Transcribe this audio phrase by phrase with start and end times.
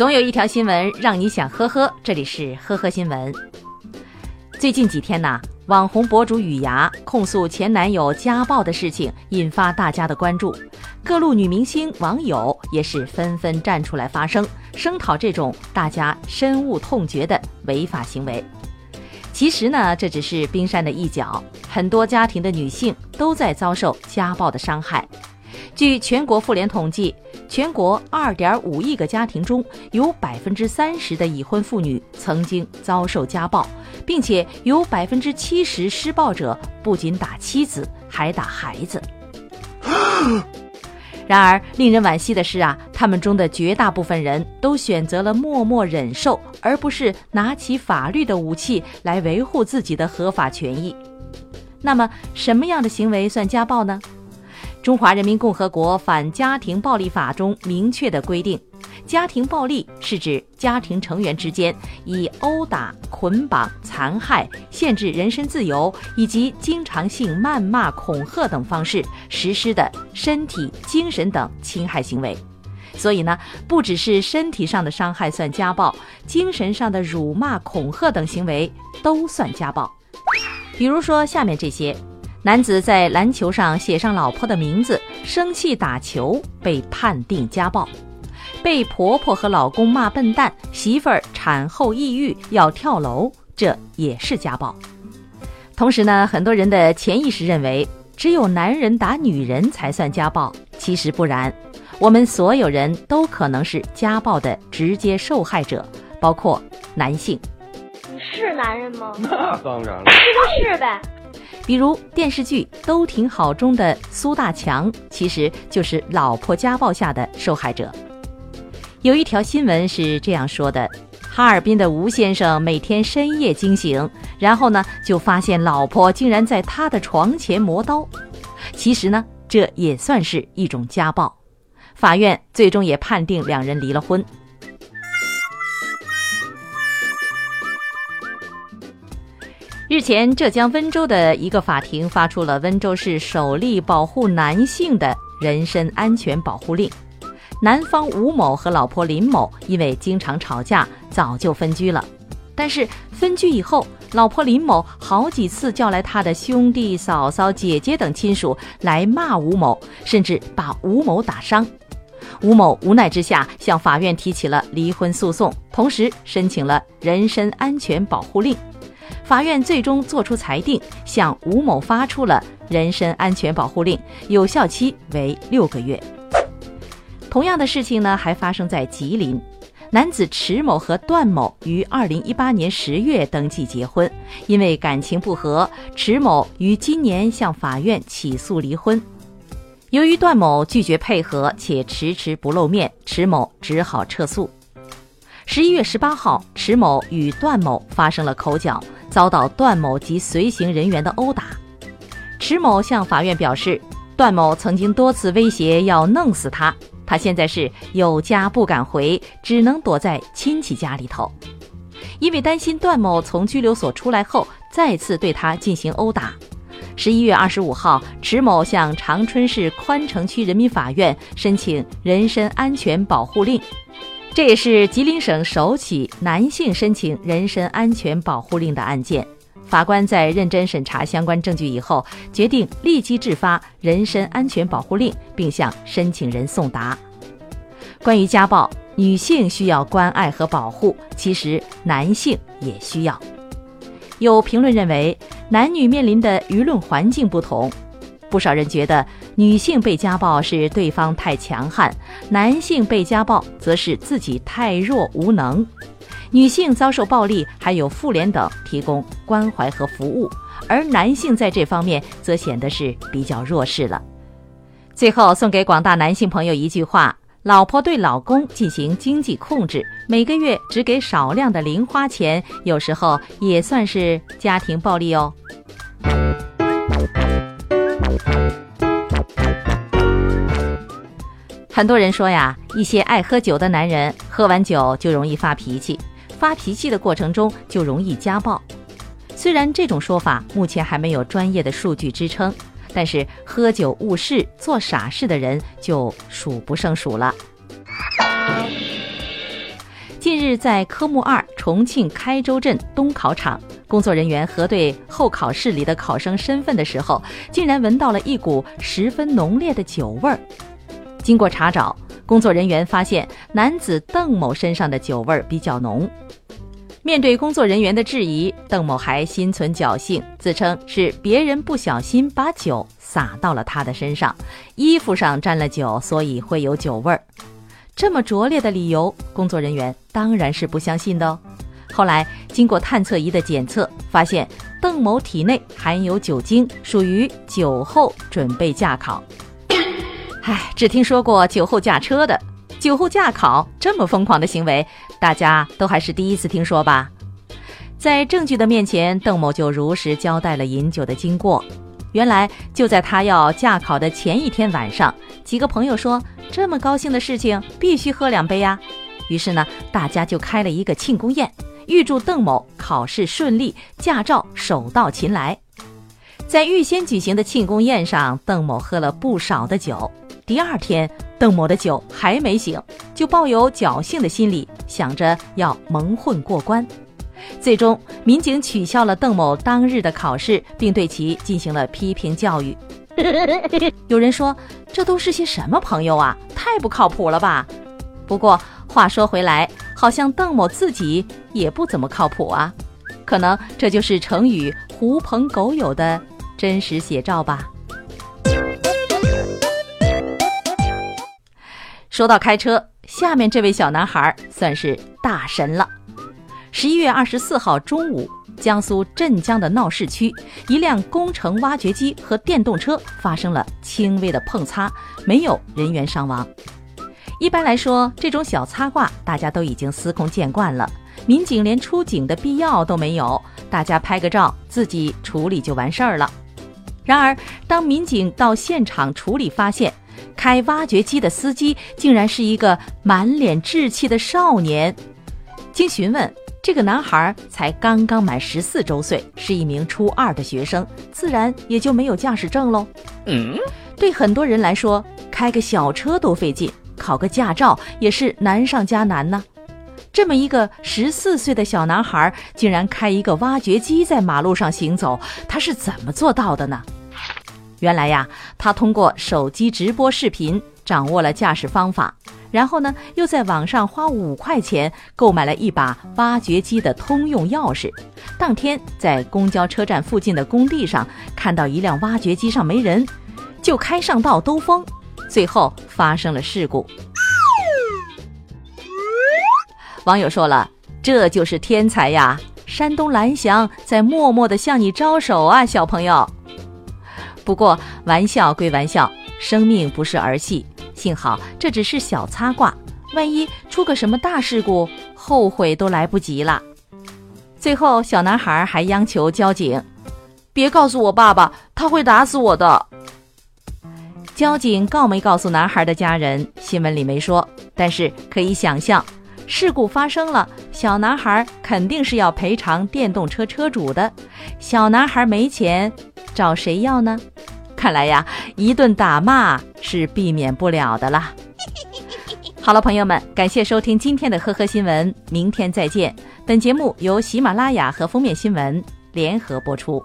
[0.00, 3.30] 总有一条新闻让你想呵呵，这里是呵呵新闻。
[4.58, 10.56] 最近几天呢，网红博主雨芽控诉前男友家暴的事情引发大家的关注，
[11.04, 18.42] 各路女明星、网友也是纷纷站出来发声，声讨这种大家深恶痛绝的违法行为。
[19.34, 25.06] 其实呢，这只是冰山的一角，很多家庭的女性都在遭受家暴的伤害。
[25.74, 27.14] 据全国妇联统计，
[27.48, 33.66] 全国2.5亿个家庭中有30%的已婚妇女曾经遭受家暴，
[34.04, 39.00] 并且有70%施暴者不仅打妻子，还打孩子。
[41.26, 50.94] 然而，令人惋惜的是啊，他们中的绝大部分人都选择了默默忍受，而不是拿起法律的武器来维护自己的合法权益。
[51.80, 54.00] 那么，什么样的行为算家暴呢？
[54.82, 58.58] 中华人民共和国反家庭暴力法中明确的规定，
[59.06, 61.74] 家庭暴力是指家庭成员之间
[62.06, 72.34] 以殴打、捆绑、残害、限制人身自由以及经常性谩骂、恐吓等方式实施的身体、精神等侵害行为。
[72.94, 75.94] 所以呢，不只是身体上的伤害算家暴，
[76.26, 78.72] 精神上的辱骂、恐吓等行为
[79.02, 79.92] 都算家暴。
[80.78, 81.94] 比如说下面这些。
[82.42, 87.86] 男子在篮球上写上老婆的名字，生气打球被判定家暴；
[88.62, 94.74] 被婆婆和老公骂笨蛋，媳妇儿产后抑郁要跳楼，这也是家暴。
[95.76, 101.52] 同时呢，很多人的潜意识认为只有男人打女人才算家暴，其实不然，
[101.98, 105.86] 我们所有人都可能是家暴的直接受害者，
[106.18, 106.62] 包括
[106.94, 107.38] 男性。
[108.10, 109.12] 你是男人吗？
[109.18, 110.98] 那当然了，这就是呗。
[111.70, 117.92] 比如电视剧《都挺好》中的苏大强，其实就是老婆家暴下的受害者。
[119.02, 120.90] 有一条新闻是这样说的：
[121.20, 128.04] 哈尔滨的吴先生每天深夜惊醒，然后呢就发现老婆竟然在他的床前磨刀。
[128.72, 131.32] 其实呢，这也算是一种家暴。
[131.94, 134.24] 法院最终也判定两人离了婚。
[139.90, 146.88] 日前，浙江温州的一个法庭发出了温州市首例保护男性的人身安全保护令。
[147.60, 152.04] 男方吴某和老婆林某因为经常吵架，早就分居了。
[152.54, 161.66] 但是分居以后，老婆林某好几次叫来他的兄弟、嫂嫂、姐姐等亲属来骂吴某，甚至把吴某打伤。
[162.42, 168.56] 吴某无奈之下向法院提起了离婚诉讼，同时申请了人身安全保护令。
[169.30, 173.96] 法院最终作出裁定，向吴某发出了人身安全保护令，
[174.26, 176.02] 有效期为六个月。
[177.30, 179.40] 同样的事情呢，还发生在吉林，
[179.90, 184.10] 男子迟某和段某于二零一八年十月登记结婚，
[184.48, 189.00] 因为感情不和，迟某于今年向法院起诉离婚。
[189.90, 194.50] 由于段某拒绝配合且迟迟不露面，迟某只好撤诉。
[195.52, 198.80] 十一月十八号，迟某与段某发生了口角。
[199.10, 201.42] 遭到段某及随行人员的殴打，
[202.38, 203.80] 迟某向法院表示，
[204.16, 206.72] 段某曾经多次威胁要弄死他，
[207.04, 211.28] 他现在是有家不敢回，只能躲在亲戚家里头。
[212.20, 216.32] 因为担心段某从拘留所出来后再次对他进行殴打，
[216.94, 223.60] 十一月二十五号，迟某向长春市宽城区人民法院申请人身安全保护令。
[224.32, 229.26] 这也是吉林省首起男性申请人身安全保护令的案件。
[229.66, 236.96] 法官在认真审查相关证据以后，决定立即制发人身安全保护令，并向申请人送达。
[238.02, 243.20] 关于家暴，女性需要关爱和保护，其实男性也需要。
[244.18, 245.16] 有评论认为，
[245.48, 247.70] 男女面临的舆论环境不同。
[248.28, 249.04] 不少人觉得
[249.40, 251.90] 女性被家暴是对方太强悍，
[252.28, 255.66] 男性被家暴则是自己太弱无能。
[256.30, 260.28] 女性遭受暴力还有妇联等提供关怀和服务，
[260.68, 264.02] 而男性在这方面则显得是比较弱势了。
[264.94, 275.32] 最后送给广大男性朋友一句话：老婆对老公进行经济控制，每个月只给少量的零花钱，有时候也算是家庭暴力哦。
[281.72, 285.98] 很多人说呀，一些爱喝酒的男人喝完酒就容易发脾气，
[286.38, 288.60] 发脾气的过程中就容易家暴。
[289.36, 292.52] 虽然这种说法目前还没有专业的数据支撑，
[292.92, 297.32] 但是喝酒误事、做傻事的人就数不胜数了。
[300.18, 303.58] 近日，在科目二重庆开州镇东考场，
[303.88, 310.38] 工作人员核对候考室里的考生身份的时候，竟然闻到了一股十分浓烈的酒味儿。
[311.22, 311.96] 经过查找，
[312.26, 316.08] 工作人员发现男子邓某身上的酒味儿比较浓。
[317.02, 324.36] 面对工作人员的质疑，邓某还心存侥幸，自称是别人不小心把酒洒到了他的身上，
[324.74, 327.22] 衣服上沾了酒，所以会有酒味儿。
[327.96, 331.38] 这么拙劣的理由，工作人员当然是不相信的哦。
[331.92, 334.46] 后来经过探测仪的检测，发现
[334.80, 339.22] 邓某体内含有酒精，属于酒后准备驾考。
[340.42, 342.38] 唉，只听说过酒后驾车的，
[342.78, 344.86] 酒后驾考这么疯狂的行为，
[345.18, 347.10] 大家都还是第一次听说吧？
[347.98, 351.62] 在证据的面前，邓某就如实交代了饮酒的经过。
[352.12, 355.14] 原来就在他要驾考的前一天晚上，
[355.44, 356.20] 几个朋友说
[356.50, 358.78] 这么高兴的事情必须喝两杯呀。
[359.28, 361.52] 于是呢，大家就开了一个庆功宴，
[361.86, 365.56] 预祝邓某考试顺利，驾照手到擒来。
[366.50, 370.10] 在预先举行的庆功宴上，邓某喝了不少的酒。
[370.44, 371.08] 第二天，
[371.38, 372.82] 邓某的酒还没醒，
[373.14, 376.84] 就抱有侥幸的心理，想着要蒙混过关。
[377.60, 382.76] 最终，民警取消了邓某当日的考试，并对其进行了批评教育。
[384.08, 384.54] 有人说，
[384.92, 386.36] 这都是些什么朋友啊？
[386.52, 387.64] 太不靠谱了吧！
[388.26, 392.74] 不过话说回来，好像邓某自己也不怎么靠谱啊。
[393.24, 396.20] 可能这就是成语“狐朋狗友”的
[396.60, 397.70] 真实写照吧。
[402.10, 405.88] 说到开车，下面这位小男孩算是大神了。
[406.70, 410.30] 十一月二十四号中午，江苏镇江的闹市区，
[410.68, 414.92] 一辆工程挖掘机和电动车发生了轻微的碰擦，
[415.24, 416.46] 没有人员伤亡。
[417.40, 420.86] 一般来说，这种小擦挂大家都已经司空见惯了，
[421.24, 423.40] 民警连出警的必要都没有，
[423.70, 426.30] 大家拍个照，自己处理就完事儿了。
[427.10, 427.36] 然而，
[427.66, 429.92] 当民警到现场处理，发现
[430.36, 434.94] 开挖掘机的司机竟然是一个满脸稚气的少年。
[435.72, 442.86] 经询问，这个男孩才刚刚满十四周岁，是一名初二的学生，自然也就没有驾驶证喽。
[443.26, 443.58] 嗯，
[443.96, 449.42] 对很多人来说，开个小车都费劲，考个驾照也是难上加难呢。
[450.12, 455.18] 这么一个十四岁的小男孩，竟然开一个挖掘机在马路上行走，
[455.48, 456.80] 他是怎么做到的呢？
[457.80, 462.14] 原来呀，他通过手机直播视频掌握了驾驶方法。
[462.50, 467.88] 然后呢，又在网上花五块钱购买了一把挖掘机的通用钥匙。
[468.36, 471.06] 当天在公交车站附近的工地上
[471.36, 473.06] 看到一辆挖掘机上没人，
[473.62, 474.84] 就开上道兜风，
[475.28, 476.84] 最后发生了事故。
[480.04, 480.68] 网友说了
[481.00, 482.36] ：“这就是天才呀！
[482.66, 486.28] 山东蓝翔在默默地向你招手啊，小朋友。”
[487.44, 489.10] 不过玩笑归玩笑，
[489.40, 490.64] 生命不是儿戏。
[490.94, 492.74] 幸好这只是小擦挂，
[493.14, 496.62] 万一出个什么大事故，后悔都来不及了。
[497.58, 499.82] 最后，小男孩还央求交警
[500.52, 502.86] ：“别告诉我爸爸，他会打死我的。”
[504.34, 509.04] 交警告没告诉男孩的家人，新闻里没说，但是可以想象，
[509.46, 514.10] 事故发生了，小男孩肯定是要赔偿电动车车主的。
[514.58, 515.92] 小男孩没钱，
[516.34, 517.18] 找谁要呢？
[517.76, 521.32] 看来呀，一顿打骂是避免不了的啦。
[522.60, 526.14] 好了，朋友们，感谢收听今天的呵呵新闻，明天再见。
[526.46, 528.82] 本节目由喜马拉雅和封面新闻
[529.12, 530.04] 联合播出。